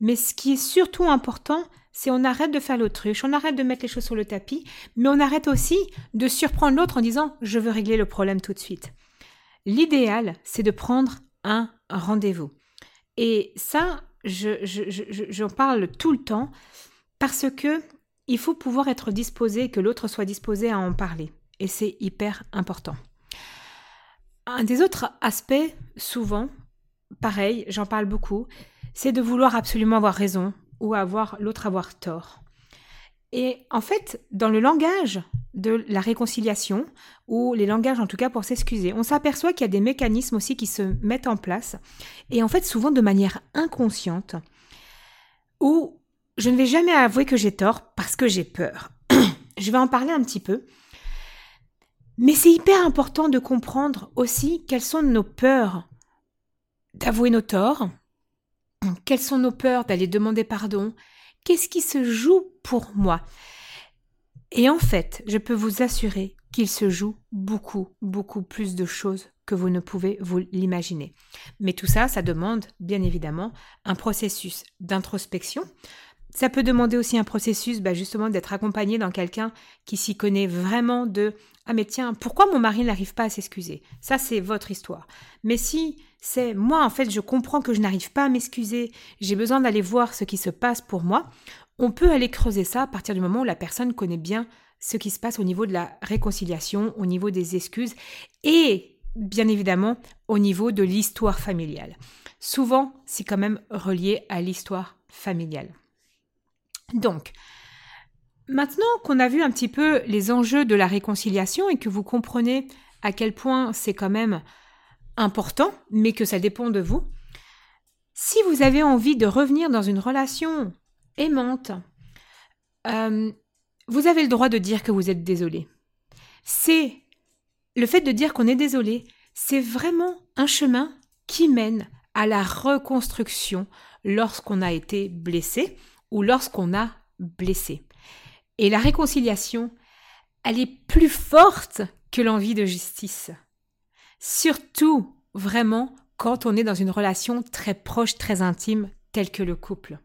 Mais 0.00 0.16
ce 0.16 0.34
qui 0.34 0.52
est 0.52 0.56
surtout 0.56 1.04
important, 1.04 1.64
c'est 1.92 2.10
on 2.10 2.24
arrête 2.24 2.52
de 2.52 2.60
faire 2.60 2.76
l'autruche, 2.76 3.24
on 3.24 3.32
arrête 3.32 3.56
de 3.56 3.62
mettre 3.62 3.82
les 3.82 3.88
choses 3.88 4.04
sur 4.04 4.14
le 4.14 4.26
tapis, 4.26 4.64
mais 4.96 5.08
on 5.08 5.18
arrête 5.18 5.48
aussi 5.48 5.78
de 6.14 6.28
surprendre 6.28 6.76
l'autre 6.76 6.98
en 6.98 7.00
disant 7.00 7.36
je 7.40 7.58
veux 7.58 7.70
régler 7.70 7.96
le 7.96 8.06
problème 8.06 8.40
tout 8.40 8.52
de 8.52 8.58
suite. 8.58 8.92
L'idéal, 9.64 10.36
c'est 10.44 10.62
de 10.62 10.70
prendre 10.70 11.12
un 11.42 11.70
rendez-vous. 11.90 12.52
Et 13.16 13.52
ça, 13.56 14.02
j'en 14.24 14.56
je, 14.64 15.54
parle 15.54 15.88
tout 15.88 16.12
le 16.12 16.22
temps 16.22 16.50
parce 17.18 17.46
que 17.56 17.82
il 18.28 18.38
faut 18.38 18.54
pouvoir 18.54 18.88
être 18.88 19.12
disposé, 19.12 19.70
que 19.70 19.80
l'autre 19.80 20.08
soit 20.08 20.24
disposé 20.24 20.70
à 20.70 20.78
en 20.78 20.92
parler. 20.92 21.32
Et 21.60 21.68
c'est 21.68 21.96
hyper 22.00 22.42
important. 22.52 22.96
Un 24.46 24.64
des 24.64 24.82
autres 24.82 25.12
aspects, 25.20 25.74
souvent, 25.96 26.48
pareil, 27.20 27.64
j'en 27.68 27.86
parle 27.86 28.06
beaucoup, 28.06 28.46
c'est 28.94 29.12
de 29.12 29.20
vouloir 29.20 29.54
absolument 29.54 29.96
avoir 29.96 30.14
raison 30.14 30.52
ou 30.80 30.94
avoir 30.94 31.36
l'autre 31.40 31.66
avoir 31.66 31.98
tort. 31.98 32.42
Et 33.32 33.66
en 33.70 33.80
fait, 33.80 34.20
dans 34.30 34.48
le 34.48 34.60
langage 34.60 35.22
de 35.54 35.84
la 35.88 36.00
réconciliation, 36.00 36.86
ou 37.28 37.54
les 37.54 37.66
langages 37.66 37.98
en 37.98 38.06
tout 38.06 38.16
cas 38.16 38.30
pour 38.30 38.44
s'excuser, 38.44 38.92
on 38.92 39.02
s'aperçoit 39.02 39.52
qu'il 39.52 39.64
y 39.64 39.68
a 39.68 39.68
des 39.68 39.80
mécanismes 39.80 40.36
aussi 40.36 40.56
qui 40.56 40.66
se 40.66 40.82
mettent 41.02 41.26
en 41.26 41.36
place, 41.36 41.76
et 42.30 42.42
en 42.42 42.48
fait 42.48 42.64
souvent 42.64 42.90
de 42.90 43.00
manière 43.00 43.40
inconsciente, 43.54 44.36
où 45.60 46.00
je 46.36 46.50
ne 46.50 46.56
vais 46.56 46.66
jamais 46.66 46.92
avouer 46.92 47.24
que 47.24 47.36
j'ai 47.36 47.52
tort 47.52 47.94
parce 47.94 48.16
que 48.16 48.28
j'ai 48.28 48.44
peur. 48.44 48.90
je 49.58 49.70
vais 49.70 49.78
en 49.78 49.88
parler 49.88 50.12
un 50.12 50.22
petit 50.22 50.40
peu. 50.40 50.66
Mais 52.18 52.34
c'est 52.34 52.52
hyper 52.52 52.84
important 52.84 53.28
de 53.28 53.38
comprendre 53.38 54.10
aussi 54.16 54.64
quelles 54.66 54.82
sont 54.82 55.02
nos 55.02 55.22
peurs 55.22 55.88
d'avouer 56.96 57.30
nos 57.30 57.40
torts, 57.40 57.88
quelles 59.04 59.20
sont 59.20 59.38
nos 59.38 59.52
peurs 59.52 59.84
d'aller 59.84 60.06
demander 60.06 60.44
pardon, 60.44 60.94
qu'est-ce 61.44 61.68
qui 61.68 61.80
se 61.80 62.04
joue 62.04 62.52
pour 62.62 62.90
moi? 62.94 63.22
Et 64.52 64.68
en 64.68 64.78
fait, 64.78 65.22
je 65.26 65.38
peux 65.38 65.54
vous 65.54 65.82
assurer 65.82 66.36
qu'il 66.52 66.68
se 66.68 66.88
joue 66.88 67.18
beaucoup, 67.32 67.88
beaucoup 68.00 68.42
plus 68.42 68.74
de 68.74 68.86
choses 68.86 69.28
que 69.44 69.54
vous 69.54 69.70
ne 69.70 69.80
pouvez 69.80 70.18
vous 70.20 70.38
l'imaginer. 70.52 71.14
Mais 71.60 71.72
tout 71.72 71.86
ça, 71.86 72.08
ça 72.08 72.22
demande 72.22 72.66
bien 72.80 73.02
évidemment 73.02 73.52
un 73.84 73.94
processus 73.94 74.64
d'introspection, 74.80 75.62
ça 76.36 76.50
peut 76.50 76.62
demander 76.62 76.98
aussi 76.98 77.16
un 77.16 77.24
processus, 77.24 77.80
bah, 77.80 77.94
justement, 77.94 78.28
d'être 78.28 78.52
accompagné 78.52 78.98
dans 78.98 79.10
quelqu'un 79.10 79.52
qui 79.86 79.96
s'y 79.96 80.16
connaît 80.16 80.46
vraiment 80.46 81.06
de 81.06 81.32
Ah, 81.64 81.72
mais 81.72 81.86
tiens, 81.86 82.12
pourquoi 82.12 82.44
mon 82.52 82.58
mari 82.58 82.84
n'arrive 82.84 83.14
pas 83.14 83.24
à 83.24 83.30
s'excuser? 83.30 83.82
Ça, 84.02 84.18
c'est 84.18 84.40
votre 84.40 84.70
histoire. 84.70 85.08
Mais 85.44 85.56
si 85.56 85.96
c'est 86.20 86.52
moi, 86.52 86.84
en 86.84 86.90
fait, 86.90 87.10
je 87.10 87.20
comprends 87.20 87.62
que 87.62 87.72
je 87.72 87.80
n'arrive 87.80 88.12
pas 88.12 88.26
à 88.26 88.28
m'excuser, 88.28 88.92
j'ai 89.18 89.34
besoin 89.34 89.60
d'aller 89.60 89.80
voir 89.80 90.12
ce 90.12 90.24
qui 90.24 90.36
se 90.36 90.50
passe 90.50 90.82
pour 90.82 91.02
moi, 91.02 91.30
on 91.78 91.90
peut 91.90 92.10
aller 92.10 92.30
creuser 92.30 92.64
ça 92.64 92.82
à 92.82 92.86
partir 92.86 93.14
du 93.14 93.22
moment 93.22 93.40
où 93.40 93.44
la 93.44 93.56
personne 93.56 93.94
connaît 93.94 94.18
bien 94.18 94.46
ce 94.78 94.98
qui 94.98 95.08
se 95.08 95.18
passe 95.18 95.38
au 95.38 95.44
niveau 95.44 95.64
de 95.64 95.72
la 95.72 95.98
réconciliation, 96.02 96.92
au 96.98 97.06
niveau 97.06 97.30
des 97.30 97.56
excuses 97.56 97.94
et 98.44 98.98
bien 99.14 99.48
évidemment 99.48 99.96
au 100.28 100.38
niveau 100.38 100.70
de 100.70 100.82
l'histoire 100.82 101.40
familiale. 101.40 101.96
Souvent, 102.40 102.92
c'est 103.06 103.24
quand 103.24 103.38
même 103.38 103.58
relié 103.70 104.26
à 104.28 104.42
l'histoire 104.42 104.98
familiale. 105.08 105.72
Donc, 106.94 107.32
maintenant 108.48 108.84
qu'on 109.04 109.18
a 109.18 109.28
vu 109.28 109.42
un 109.42 109.50
petit 109.50 109.68
peu 109.68 110.02
les 110.06 110.30
enjeux 110.30 110.64
de 110.64 110.74
la 110.74 110.86
réconciliation 110.86 111.68
et 111.68 111.78
que 111.78 111.88
vous 111.88 112.02
comprenez 112.02 112.68
à 113.02 113.12
quel 113.12 113.34
point 113.34 113.72
c'est 113.72 113.94
quand 113.94 114.10
même 114.10 114.42
important, 115.16 115.72
mais 115.90 116.12
que 116.12 116.24
ça 116.24 116.38
dépend 116.38 116.70
de 116.70 116.80
vous, 116.80 117.02
si 118.14 118.38
vous 118.48 118.62
avez 118.62 118.82
envie 118.82 119.16
de 119.16 119.26
revenir 119.26 119.68
dans 119.68 119.82
une 119.82 119.98
relation 119.98 120.72
aimante, 121.16 121.72
euh, 122.86 123.30
vous 123.88 124.06
avez 124.06 124.22
le 124.22 124.28
droit 124.28 124.48
de 124.48 124.58
dire 124.58 124.82
que 124.82 124.92
vous 124.92 125.10
êtes 125.10 125.22
désolé. 125.22 125.68
C'est 126.42 126.94
le 127.76 127.86
fait 127.86 128.00
de 128.00 128.12
dire 128.12 128.32
qu'on 128.32 128.46
est 128.46 128.56
désolé, 128.56 129.04
c'est 129.34 129.60
vraiment 129.60 130.14
un 130.36 130.46
chemin 130.46 130.96
qui 131.26 131.48
mène 131.48 131.88
à 132.14 132.26
la 132.26 132.42
reconstruction 132.42 133.66
lorsqu'on 134.04 134.62
a 134.62 134.72
été 134.72 135.08
blessé 135.08 135.76
ou 136.10 136.22
lorsqu'on 136.22 136.74
a 136.74 136.90
blessé. 137.18 137.86
Et 138.58 138.70
la 138.70 138.78
réconciliation, 138.78 139.70
elle 140.44 140.58
est 140.58 140.66
plus 140.66 141.08
forte 141.08 141.82
que 142.10 142.22
l'envie 142.22 142.54
de 142.54 142.64
justice. 142.64 143.30
Surtout, 144.18 145.14
vraiment, 145.34 145.94
quand 146.16 146.46
on 146.46 146.56
est 146.56 146.64
dans 146.64 146.74
une 146.74 146.90
relation 146.90 147.42
très 147.42 147.74
proche, 147.74 148.16
très 148.16 148.42
intime, 148.42 148.90
telle 149.12 149.30
que 149.30 149.42
le 149.42 149.56
couple. 149.56 149.98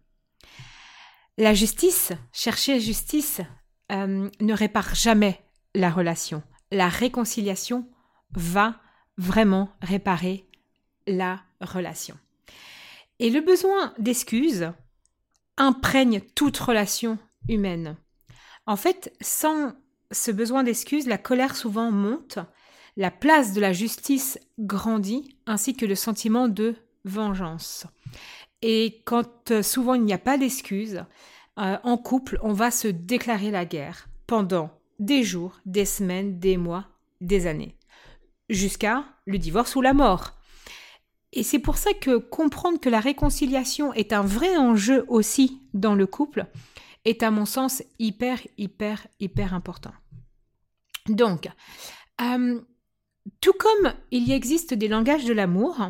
La 1.37 1.53
justice, 1.53 2.11
chercher 2.33 2.79
justice, 2.79 3.41
euh, 3.91 4.29
ne 4.39 4.53
répare 4.53 4.95
jamais 4.95 5.41
la 5.73 5.89
relation. 5.89 6.43
La 6.71 6.89
réconciliation 6.89 7.89
va 8.33 8.79
vraiment 9.17 9.69
réparer 9.81 10.45
la 11.07 11.41
relation. 11.61 12.17
Et 13.19 13.29
le 13.29 13.41
besoin 13.41 13.93
d'excuses, 13.97 14.71
imprègne 15.57 16.21
toute 16.35 16.57
relation 16.57 17.17
humaine. 17.47 17.97
En 18.65 18.75
fait, 18.75 19.13
sans 19.21 19.73
ce 20.11 20.31
besoin 20.31 20.63
d'excuses, 20.63 21.07
la 21.07 21.17
colère 21.17 21.55
souvent 21.55 21.91
monte, 21.91 22.39
la 22.97 23.11
place 23.11 23.53
de 23.53 23.61
la 23.61 23.73
justice 23.73 24.39
grandit, 24.59 25.37
ainsi 25.45 25.75
que 25.75 25.85
le 25.85 25.95
sentiment 25.95 26.47
de 26.47 26.75
vengeance. 27.05 27.85
Et 28.61 29.01
quand 29.05 29.51
euh, 29.51 29.63
souvent 29.63 29.95
il 29.95 30.03
n'y 30.03 30.13
a 30.13 30.19
pas 30.19 30.37
d'excuses, 30.37 31.03
euh, 31.59 31.77
en 31.83 31.97
couple, 31.97 32.37
on 32.43 32.53
va 32.53 32.71
se 32.71 32.87
déclarer 32.87 33.51
la 33.51 33.65
guerre 33.65 34.07
pendant 34.27 34.69
des 34.99 35.23
jours, 35.23 35.59
des 35.65 35.85
semaines, 35.85 36.39
des 36.39 36.57
mois, 36.57 36.85
des 37.21 37.47
années, 37.47 37.75
jusqu'à 38.49 39.05
le 39.25 39.37
divorce 39.37 39.75
ou 39.75 39.81
la 39.81 39.93
mort. 39.93 40.33
Et 41.33 41.43
c'est 41.43 41.59
pour 41.59 41.77
ça 41.77 41.93
que 41.93 42.17
comprendre 42.17 42.79
que 42.79 42.89
la 42.89 42.99
réconciliation 42.99 43.93
est 43.93 44.13
un 44.13 44.21
vrai 44.21 44.57
enjeu 44.57 45.05
aussi 45.07 45.61
dans 45.73 45.95
le 45.95 46.05
couple 46.05 46.45
est 47.05 47.23
à 47.23 47.31
mon 47.31 47.45
sens 47.45 47.83
hyper, 47.99 48.39
hyper, 48.57 49.07
hyper 49.19 49.53
important. 49.53 49.93
Donc, 51.07 51.49
euh, 52.21 52.59
tout 53.39 53.53
comme 53.53 53.93
il 54.11 54.31
existe 54.31 54.73
des 54.73 54.87
langages 54.87 55.25
de 55.25 55.33
l'amour, 55.33 55.89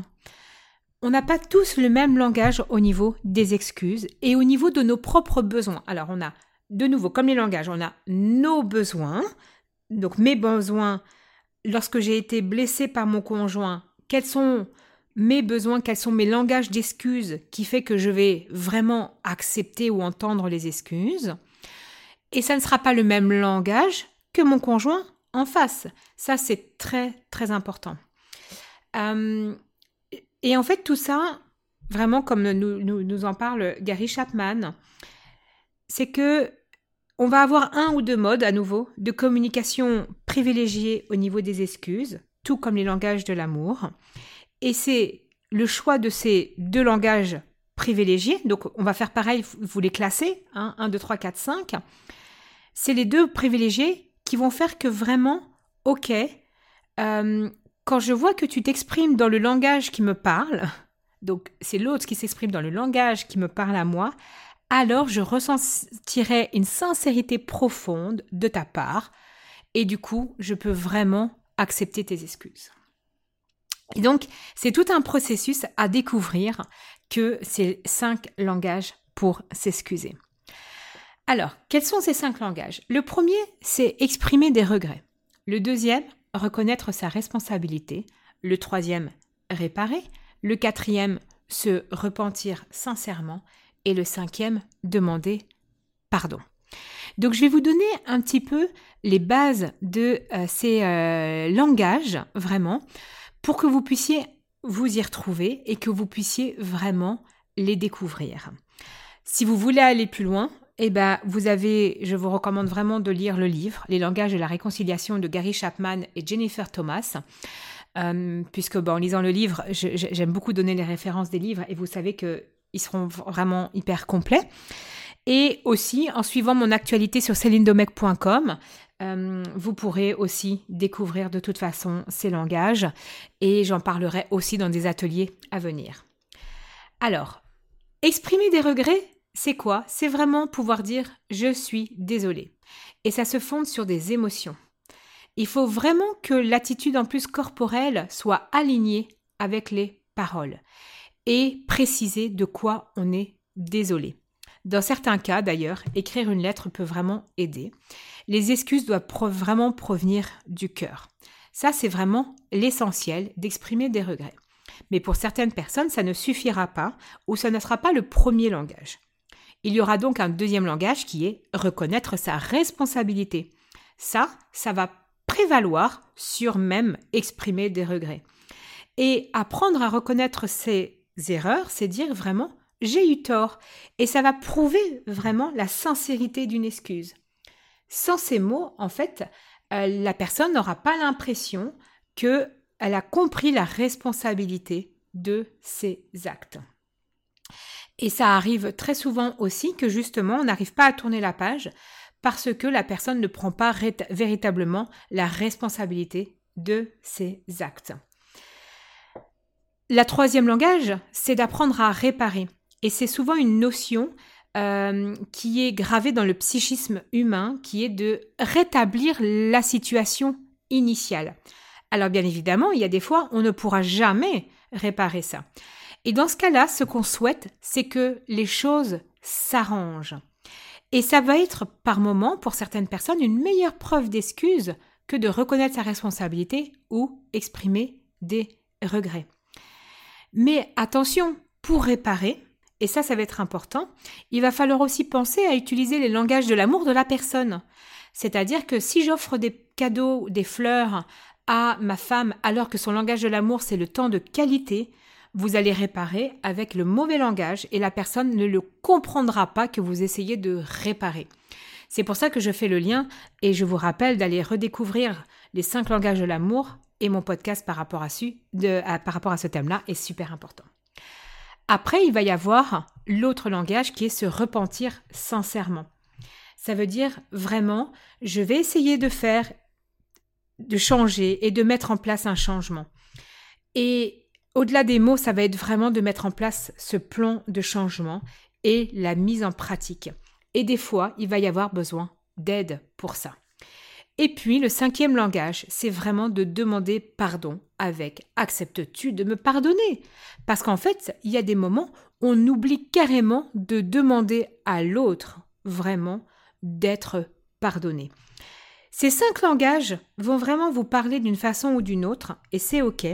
on 1.02 1.10
n'a 1.10 1.22
pas 1.22 1.40
tous 1.40 1.78
le 1.78 1.90
même 1.90 2.18
langage 2.18 2.64
au 2.70 2.80
niveau 2.80 3.16
des 3.24 3.54
excuses 3.54 4.08
et 4.22 4.36
au 4.36 4.44
niveau 4.44 4.70
de 4.70 4.82
nos 4.82 4.98
propres 4.98 5.42
besoins. 5.42 5.84
Alors, 5.88 6.08
on 6.10 6.22
a, 6.22 6.34
de 6.70 6.88
nouveau, 6.88 7.10
comme 7.10 7.28
les 7.28 7.36
langages, 7.36 7.70
on 7.70 7.82
a 7.82 7.94
nos 8.08 8.64
besoins, 8.64 9.24
donc 9.90 10.18
mes 10.18 10.36
besoins, 10.36 11.02
lorsque 11.66 12.00
j'ai 12.00 12.18
été 12.18 12.42
blessée 12.42 12.88
par 12.88 13.08
mon 13.08 13.22
conjoint, 13.22 13.84
quels 14.08 14.26
sont 14.26 14.68
mes 15.16 15.42
besoins, 15.42 15.82
quels 15.82 15.98
sont 15.98 16.12
mes 16.12 16.26
langages 16.26 16.72
d'excuses 16.72 17.40
qui 17.52 17.66
fait 17.66 17.84
que 17.84 17.98
je 17.98 18.10
vais 18.10 18.48
vraiment 18.50 19.20
accepter 19.24 19.90
ou 19.90 20.02
entendre 20.02 20.50
les 20.50 20.68
excuses. 20.68 21.36
Et 22.32 22.42
ça 22.42 22.56
ne 22.56 22.62
sera 22.62 22.80
pas 22.80 22.94
le 22.94 23.04
même 23.04 23.32
langage 23.32 24.08
que 24.34 24.42
mon 24.42 24.60
conjoint 24.60 25.06
en 25.34 25.46
face. 25.46 25.88
Ça, 26.16 26.38
c'est 26.38 26.78
très, 26.78 27.14
très 27.30 27.52
important. 27.52 27.98
Euh, 28.96 29.54
et 30.44 30.58
en 30.58 30.64
fait, 30.64 30.84
tout 30.84 30.96
ça, 30.96 31.40
vraiment 31.90 32.22
comme 32.22 32.50
nous, 32.52 32.82
nous, 32.82 33.26
en 33.26 33.34
parle 33.34 33.76
Gary 33.82 34.08
Chapman, 34.08 34.74
c'est 35.88 36.08
que 36.08 36.52
on 37.18 37.28
va 37.28 37.42
avoir 37.42 37.78
un 37.78 37.94
ou 37.94 38.02
deux 38.02 38.18
modes 38.18 38.44
à 38.44 38.52
nouveau 38.52 38.90
de 38.98 39.12
communication 39.12 40.08
privilégiée 40.26 41.06
au 41.10 41.16
niveau 41.16 41.42
des 41.42 41.62
excuses, 41.62 42.20
tout 42.44 42.58
comme 42.58 42.78
les 42.78 42.84
langages 42.84 43.26
de 43.26 43.34
l'amour. 43.34 43.92
Et 44.62 44.74
c'est 44.74 45.24
le 45.52 45.66
choix 45.66 45.98
de 45.98 46.10
ces 46.10 46.54
deux 46.58 46.84
langages 46.84 47.40
privilégiés. 47.76 48.40
Donc, 48.46 48.66
on 48.80 48.84
va 48.84 48.94
faire 48.94 49.12
pareil, 49.12 49.44
vous 49.60 49.80
les 49.80 49.90
classez, 49.90 50.44
1, 50.54 50.90
2, 50.90 51.00
3, 51.00 51.18
4, 51.18 51.38
5. 51.38 51.72
C'est 52.74 52.94
les 52.94 53.06
deux 53.06 53.32
privilégiés 53.32 54.12
qui 54.24 54.36
vont 54.36 54.52
faire 54.52 54.78
que 54.78 54.88
vraiment, 54.88 55.42
ok, 55.84 56.12
euh, 57.00 57.50
quand 57.86 58.00
je 58.00 58.14
vois 58.14 58.34
que 58.34 58.46
tu 58.46 58.62
t'exprimes 58.62 59.16
dans 59.16 59.28
le 59.28 59.40
langage 59.40 59.92
qui 59.92 60.02
me 60.02 60.14
parle, 60.14 60.62
donc 61.22 61.52
c'est 61.60 61.78
l'autre 61.78 62.06
qui 62.06 62.16
s'exprime 62.16 62.52
dans 62.52 62.62
le 62.62 62.70
langage 62.70 63.28
qui 63.28 63.40
me 63.40 63.48
parle 63.48 63.76
à 63.76 63.86
moi, 63.86 64.12
alors 64.70 65.10
je 65.10 65.22
ressentirai 65.22 66.50
une 66.54 66.64
sincérité 66.64 67.38
profonde 67.38 68.24
de 68.32 68.48
ta 68.48 68.64
part, 68.64 69.12
et 69.74 69.86
du 69.86 69.98
coup, 69.98 70.36
je 70.40 70.54
peux 70.54 70.72
vraiment 70.72 71.32
accepter 71.58 72.04
tes 72.04 72.24
excuses. 72.24 72.72
Donc, 73.96 74.26
c'est 74.56 74.72
tout 74.72 74.86
un 74.90 75.02
processus 75.02 75.66
à 75.78 75.88
découvrir 75.88 76.62
que 77.10 77.40
ces 77.42 77.82
cinq 77.86 78.28
langages 78.38 78.94
pour 79.16 79.42
s'excuser. 79.52 80.16
Alors, 81.28 81.56
quels 81.70 81.86
sont 81.86 82.02
ces 82.02 82.14
cinq 82.14 82.40
langages? 82.40 82.82
Le 82.90 83.02
premier, 83.02 83.38
c'est 83.62 83.96
exprimer 84.00 84.52
des 84.52 84.64
regrets. 84.64 85.04
Le 85.46 85.60
deuxième, 85.60 86.04
reconnaître 86.34 86.92
sa 86.92 87.10
responsabilité. 87.10 88.06
Le 88.42 88.58
troisième, 88.58 89.12
réparer. 89.50 90.04
Le 90.42 90.56
quatrième, 90.56 91.20
se 91.48 91.84
repentir 91.92 92.66
sincèrement. 92.72 93.44
Et 93.86 93.94
le 93.94 94.04
cinquième, 94.04 94.62
demander 94.84 95.40
pardon. 96.10 96.40
Donc 97.18 97.34
je 97.34 97.42
vais 97.42 97.48
vous 97.48 97.62
donner 97.62 97.86
un 98.06 98.22
petit 98.22 98.42
peu 98.42 98.70
les 99.04 99.20
bases 99.20 99.72
de 99.82 100.22
euh, 100.34 100.46
ces 100.48 100.84
euh, 100.84 101.50
langages, 101.50 102.20
vraiment, 102.36 102.82
pour 103.42 103.58
que 103.58 103.68
vous 103.68 103.82
puissiez 103.82 104.26
vous 104.64 104.98
y 104.98 105.02
retrouver 105.02 105.62
et 105.66 105.76
que 105.76 105.90
vous 105.90 106.06
puissiez 106.06 106.56
vraiment 106.60 107.24
les 107.58 107.76
découvrir. 107.76 108.52
Si 109.24 109.46
vous 109.46 109.58
voulez 109.58 109.82
aller 109.82 110.08
plus 110.08 110.24
loin, 110.24 110.50
eh 110.78 110.90
ben, 110.90 111.20
vous 111.26 111.48
avez, 111.48 112.00
je 112.02 112.16
vous 112.16 112.30
recommande 112.30 112.68
vraiment 112.68 113.00
de 113.00 113.12
lire 113.12 113.38
le 113.38 113.48
livre 113.48 113.86
Les 113.90 114.00
langages 114.00 114.34
de 114.34 114.38
la 114.38 114.48
réconciliation 114.48 115.20
de 115.20 115.28
Gary 115.28 115.54
Chapman 115.54 116.02
et 116.16 116.26
Jennifer 116.26 116.72
Thomas. 116.72 117.18
euh, 117.98 118.44
puisque 118.52 118.78
en 118.78 118.98
lisant 118.98 119.22
le 119.22 119.32
livre, 119.32 119.64
j'aime 119.70 120.32
beaucoup 120.32 120.54
donner 120.54 120.76
les 120.76 120.84
références 120.84 121.30
des 121.30 121.40
livres 121.40 121.66
et 121.68 121.76
vous 121.76 121.86
savez 121.86 122.16
qu'ils 122.16 122.80
seront 122.80 123.08
vraiment 123.08 123.70
hyper 123.74 124.08
complets. 124.08 124.48
Et 125.28 125.60
aussi, 125.66 126.10
en 126.16 126.24
suivant 126.24 126.56
mon 126.56 126.72
actualité 126.72 127.22
sur 127.22 127.36
celindomec.com, 127.36 128.58
euh, 129.02 129.44
vous 129.56 129.74
pourrez 129.74 130.14
aussi 130.14 130.62
découvrir 130.70 131.30
de 131.30 131.40
toute 131.40 131.58
façon 131.58 132.04
ces 132.08 132.30
langages 132.30 132.88
et 133.42 133.64
j'en 133.64 133.80
parlerai 133.80 134.28
aussi 134.30 134.58
dans 134.58 134.70
des 134.70 134.86
ateliers 134.86 135.36
à 135.50 135.60
venir. 135.60 136.06
Alors, 137.00 137.42
exprimer 138.04 138.50
des 138.52 138.62
regrets, 138.62 139.04
c'est 139.34 139.56
quoi? 139.56 139.84
C'est 139.88 140.08
vraiment 140.08 140.48
pouvoir 140.48 140.84
dire 140.84 141.10
je 141.30 141.52
suis 141.52 141.92
désolé. 141.98 142.54
Et 143.04 143.12
ça 143.12 143.26
se 143.26 143.40
fonde 143.40 143.66
sur 143.66 143.86
des 143.86 144.14
émotions. 144.14 144.56
Il 145.38 145.48
faut 145.48 145.66
vraiment 145.66 146.14
que 146.22 146.34
l'attitude 146.34 146.98
en 146.98 147.06
plus 147.06 147.26
corporelle 147.26 148.06
soit 148.10 148.50
alignée 148.52 149.08
avec 149.40 149.72
les 149.72 150.02
paroles 150.14 150.60
et 151.26 151.64
préciser 151.68 152.30
de 152.30 152.46
quoi 152.46 152.92
on 152.98 153.12
est 153.14 153.38
désolé. 153.56 154.21
Dans 154.64 154.82
certains 154.82 155.18
cas, 155.18 155.42
d'ailleurs, 155.42 155.84
écrire 155.96 156.30
une 156.30 156.42
lettre 156.42 156.70
peut 156.70 156.84
vraiment 156.84 157.26
aider. 157.38 157.72
Les 158.28 158.52
excuses 158.52 158.86
doivent 158.86 159.08
vraiment 159.30 159.72
provenir 159.72 160.28
du 160.48 160.70
cœur. 160.70 161.08
Ça, 161.52 161.74
c'est 161.74 161.88
vraiment 161.88 162.36
l'essentiel 162.52 163.32
d'exprimer 163.38 163.90
des 163.90 164.04
regrets. 164.04 164.36
Mais 164.92 165.00
pour 165.00 165.16
certaines 165.16 165.52
personnes, 165.52 165.90
ça 165.90 166.04
ne 166.04 166.14
suffira 166.14 166.68
pas 166.68 166.96
ou 167.28 167.36
ça 167.36 167.52
ne 167.52 167.60
sera 167.60 167.78
pas 167.78 167.92
le 167.92 168.04
premier 168.04 168.50
langage. 168.50 169.00
Il 169.64 169.74
y 169.74 169.82
aura 169.82 169.98
donc 169.98 170.20
un 170.20 170.30
deuxième 170.30 170.66
langage 170.66 171.06
qui 171.06 171.26
est 171.26 171.44
reconnaître 171.54 172.18
sa 172.18 172.38
responsabilité. 172.38 173.52
Ça, 173.98 174.30
ça 174.52 174.74
va 174.74 174.92
prévaloir 175.28 176.02
sur 176.16 176.58
même 176.58 176.98
exprimer 177.14 177.70
des 177.70 177.86
regrets. 177.86 178.24
Et 178.98 179.30
apprendre 179.34 179.82
à 179.82 179.90
reconnaître 179.90 180.48
ses 180.48 181.04
erreurs, 181.30 181.70
c'est 181.70 181.88
dire 181.88 182.14
vraiment 182.14 182.52
j'ai 182.82 183.12
eu 183.12 183.22
tort. 183.22 183.60
Et 183.98 184.08
ça 184.08 184.22
va 184.22 184.34
prouver 184.34 185.04
vraiment 185.08 185.52
la 185.56 185.68
sincérité 185.68 186.48
d'une 186.48 186.66
excuse. 186.66 187.14
Sans 187.90 188.18
ces 188.18 188.40
mots, 188.40 188.74
en 188.78 188.90
fait, 188.90 189.24
euh, 189.74 189.88
la 189.88 190.14
personne 190.14 190.54
n'aura 190.54 190.76
pas 190.76 190.98
l'impression 190.98 191.74
qu'elle 192.16 192.50
a 192.80 193.02
compris 193.02 193.52
la 193.52 193.64
responsabilité 193.64 194.96
de 195.14 195.48
ses 195.62 196.06
actes. 196.26 196.60
Et 198.00 198.10
ça 198.10 198.36
arrive 198.36 198.74
très 198.74 198.96
souvent 198.96 199.36
aussi 199.38 199.76
que 199.76 199.90
justement 199.90 200.38
on 200.38 200.46
n'arrive 200.46 200.74
pas 200.74 200.86
à 200.86 200.94
tourner 200.94 201.20
la 201.20 201.34
page 201.34 201.70
parce 202.22 202.54
que 202.54 202.68
la 202.68 202.84
personne 202.84 203.20
ne 203.20 203.28
prend 203.28 203.52
pas 203.52 203.74
véritablement 204.10 204.90
la 205.10 205.28
responsabilité 205.28 206.40
de 206.56 206.92
ses 207.04 207.44
actes. 207.60 207.94
La 209.90 210.06
troisième 210.06 210.48
langage, 210.48 210.94
c'est 211.12 211.36
d'apprendre 211.36 211.82
à 211.82 211.92
réparer. 211.92 212.48
Et 212.82 212.90
c'est 212.90 213.08
souvent 213.08 213.36
une 213.36 213.60
notion 213.60 214.10
euh, 214.58 215.16
qui 215.32 215.66
est 215.66 215.72
gravée 215.72 216.12
dans 216.12 216.26
le 216.26 216.34
psychisme 216.34 217.02
humain, 217.14 217.60
qui 217.64 217.84
est 217.84 217.90
de 217.90 218.22
rétablir 218.40 219.18
la 219.20 219.62
situation 219.62 220.36
initiale. 220.70 221.36
Alors 221.92 222.10
bien 222.10 222.24
évidemment, 222.24 222.72
il 222.72 222.80
y 222.80 222.84
a 222.84 222.90
des 222.90 223.00
fois, 223.00 223.30
on 223.32 223.42
ne 223.42 223.52
pourra 223.52 223.82
jamais 223.82 224.48
réparer 224.72 225.22
ça. 225.22 225.44
Et 226.06 226.14
dans 226.14 226.28
ce 226.28 226.38
cas-là, 226.38 226.68
ce 226.68 226.84
qu'on 226.84 227.04
souhaite, 227.04 227.50
c'est 227.62 227.86
que 227.86 228.22
les 228.28 228.46
choses 228.46 229.00
s'arrangent. 229.22 230.18
Et 230.92 231.02
ça 231.02 231.22
va 231.22 231.38
être 231.38 231.66
par 231.66 232.00
moment, 232.00 232.38
pour 232.38 232.54
certaines 232.54 232.88
personnes, 232.88 233.22
une 233.22 233.42
meilleure 233.42 233.78
preuve 233.78 234.10
d'excuse 234.10 234.76
que 235.08 235.16
de 235.16 235.28
reconnaître 235.28 235.76
sa 235.76 235.82
responsabilité 235.84 236.74
ou 236.90 237.24
exprimer 237.34 238.02
des 238.22 238.60
regrets. 238.84 239.28
Mais 240.34 240.74
attention, 240.76 241.36
pour 241.62 241.84
réparer, 241.84 242.44
et 242.82 242.88
ça, 242.88 243.04
ça 243.04 243.16
va 243.16 243.22
être 243.22 243.40
important, 243.40 243.88
il 244.32 244.42
va 244.42 244.52
falloir 244.52 244.82
aussi 244.82 245.04
penser 245.04 245.46
à 245.46 245.56
utiliser 245.56 246.00
les 246.00 246.10
langages 246.10 246.48
de 246.48 246.56
l'amour 246.56 246.84
de 246.84 246.92
la 246.92 247.06
personne. 247.06 247.62
C'est-à-dire 248.12 248.66
que 248.66 248.80
si 248.80 249.06
j'offre 249.06 249.38
des 249.38 249.52
cadeaux, 249.76 250.28
des 250.30 250.44
fleurs 250.44 251.08
à 251.48 251.78
ma 251.80 251.96
femme 251.96 252.34
alors 252.44 252.70
que 252.70 252.78
son 252.78 252.92
langage 252.92 253.22
de 253.22 253.30
l'amour 253.30 253.62
c'est 253.62 253.78
le 253.78 253.88
temps 253.88 254.10
de 254.10 254.18
qualité, 254.18 254.92
vous 255.34 255.56
allez 255.56 255.72
réparer 255.72 256.34
avec 256.44 256.74
le 256.74 256.84
mauvais 256.84 257.18
langage 257.18 257.68
et 257.72 257.80
la 257.80 257.92
personne 257.92 258.36
ne 258.36 258.46
le 258.46 258.62
comprendra 258.62 259.48
pas 259.48 259.68
que 259.68 259.80
vous 259.80 260.04
essayez 260.04 260.36
de 260.36 260.62
réparer. 260.66 261.28
C'est 261.88 262.04
pour 262.04 262.16
ça 262.16 262.30
que 262.30 262.40
je 262.40 262.52
fais 262.52 262.68
le 262.68 262.80
lien 262.80 263.08
et 263.42 263.54
je 263.54 263.66
vous 263.66 263.78
rappelle 263.78 264.18
d'aller 264.18 264.42
redécouvrir 264.42 265.26
les 265.54 265.62
cinq 265.62 265.90
langages 265.90 266.20
de 266.20 266.26
l'amour 266.26 266.78
et 267.00 267.10
mon 267.10 267.22
podcast 267.22 267.66
par 267.66 267.76
rapport 267.76 268.04
à, 268.04 268.10
ce 268.10 269.48
thème-là 269.48 269.84
est 269.88 269.94
super 269.94 270.32
important. 270.34 270.64
Après, 271.68 272.06
il 272.06 272.12
va 272.12 272.22
y 272.22 272.30
avoir 272.30 272.88
l'autre 273.08 273.50
langage 273.50 273.94
qui 273.94 274.06
est 274.06 274.10
se 274.10 274.26
repentir 274.26 275.04
sincèrement. 275.12 275.86
Ça 276.58 276.76
veut 276.76 276.88
dire 276.88 277.20
vraiment, 277.32 277.92
je 278.22 278.42
vais 278.42 278.58
essayer 278.58 278.98
de 278.98 279.10
faire, 279.10 279.52
de 280.60 280.78
changer 280.78 281.46
et 281.46 281.52
de 281.52 281.64
mettre 281.64 281.92
en 281.92 281.98
place 281.98 282.26
un 282.26 282.36
changement. 282.36 282.86
Et 283.74 284.28
au-delà 284.54 284.84
des 284.84 285.00
mots, 285.00 285.18
ça 285.18 285.34
va 285.34 285.44
être 285.44 285.56
vraiment 285.56 285.92
de 285.92 286.02
mettre 286.02 286.26
en 286.26 286.32
place 286.32 286.72
ce 286.78 286.98
plan 286.98 287.44
de 287.48 287.62
changement 287.62 288.22
et 288.64 288.90
la 288.94 289.16
mise 289.16 289.44
en 289.44 289.52
pratique. 289.52 290.12
Et 290.54 290.64
des 290.64 290.78
fois, 290.78 291.16
il 291.18 291.30
va 291.30 291.40
y 291.40 291.48
avoir 291.48 291.74
besoin 291.74 292.12
d'aide 292.38 292.82
pour 292.98 293.16
ça. 293.16 293.36
Et 294.18 294.34
puis, 294.34 294.60
le 294.60 294.70
cinquième 294.70 295.16
langage, 295.16 295.66
c'est 295.70 295.90
vraiment 295.90 296.30
de 296.30 296.44
demander 296.44 297.00
pardon 297.00 297.60
avec 297.80 298.28
acceptes-tu 298.36 299.14
de 299.14 299.24
me 299.24 299.36
pardonner? 299.36 300.04
Parce 300.46 300.62
qu'en 300.62 300.78
fait, 300.78 301.18
il 301.24 301.32
y 301.32 301.38
a 301.38 301.42
des 301.42 301.56
moments 301.56 301.92
où 302.22 302.28
on 302.28 302.48
oublie 302.48 302.90
carrément 302.90 303.50
de 303.56 303.82
demander 303.82 304.48
à 304.66 304.84
l'autre 304.84 305.40
vraiment 305.66 306.26
d'être 306.62 307.26
pardonné. 307.60 308.12
Ces 308.92 309.10
cinq 309.10 309.42
langages 309.42 309.98
vont 310.18 310.38
vraiment 310.38 310.72
vous 310.72 310.84
parler 310.84 311.20
d'une 311.20 311.36
façon 311.36 311.70
ou 311.70 311.82
d'une 311.82 312.06
autre, 312.06 312.36
et 312.52 312.60
c'est 312.60 312.82
OK. 312.82 313.08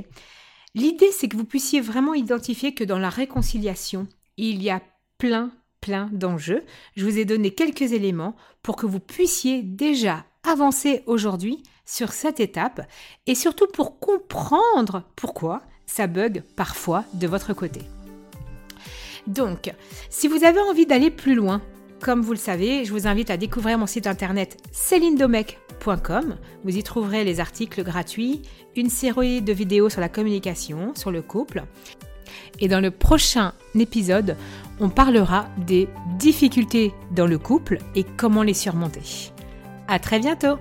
L'idée, 0.73 1.11
c'est 1.11 1.27
que 1.27 1.37
vous 1.37 1.45
puissiez 1.45 1.79
vraiment 1.79 2.13
identifier 2.13 2.73
que 2.73 2.83
dans 2.83 2.99
la 2.99 3.09
réconciliation, 3.09 4.07
il 4.37 4.61
y 4.61 4.69
a 4.69 4.81
plein, 5.17 5.51
plein 5.81 6.09
d'enjeux. 6.11 6.63
Je 6.95 7.05
vous 7.05 7.17
ai 7.17 7.25
donné 7.25 7.51
quelques 7.51 7.93
éléments 7.93 8.35
pour 8.63 8.75
que 8.75 8.85
vous 8.85 8.99
puissiez 8.99 9.63
déjà 9.63 10.25
avancer 10.49 11.03
aujourd'hui 11.05 11.63
sur 11.85 12.11
cette 12.11 12.39
étape 12.39 12.81
et 13.25 13.35
surtout 13.35 13.67
pour 13.67 13.99
comprendre 13.99 15.03
pourquoi 15.15 15.61
ça 15.85 16.07
bug 16.07 16.43
parfois 16.55 17.05
de 17.13 17.27
votre 17.27 17.53
côté. 17.53 17.81
Donc, 19.25 19.73
si 20.09 20.27
vous 20.27 20.43
avez 20.43 20.59
envie 20.59 20.85
d'aller 20.85 21.11
plus 21.11 21.35
loin, 21.35 21.61
comme 22.01 22.21
vous 22.21 22.31
le 22.31 22.37
savez, 22.37 22.85
je 22.85 22.91
vous 22.91 23.07
invite 23.07 23.29
à 23.29 23.37
découvrir 23.37 23.77
mon 23.77 23.87
site 23.87 24.07
internet 24.07 24.57
celindomec.com. 24.71 26.37
Vous 26.63 26.77
y 26.77 26.83
trouverez 26.83 27.23
les 27.23 27.39
articles 27.39 27.83
gratuits, 27.83 28.43
une 28.75 28.89
série 28.89 29.41
de 29.41 29.53
vidéos 29.53 29.89
sur 29.89 30.01
la 30.01 30.09
communication, 30.09 30.93
sur 30.95 31.11
le 31.11 31.21
couple. 31.21 31.63
Et 32.59 32.67
dans 32.67 32.79
le 32.79 32.91
prochain 32.91 33.53
épisode, 33.75 34.37
on 34.79 34.89
parlera 34.89 35.47
des 35.57 35.89
difficultés 36.17 36.93
dans 37.11 37.27
le 37.27 37.39
couple 37.39 37.79
et 37.95 38.03
comment 38.03 38.43
les 38.43 38.53
surmonter. 38.53 39.31
À 39.87 39.99
très 39.99 40.19
bientôt 40.19 40.57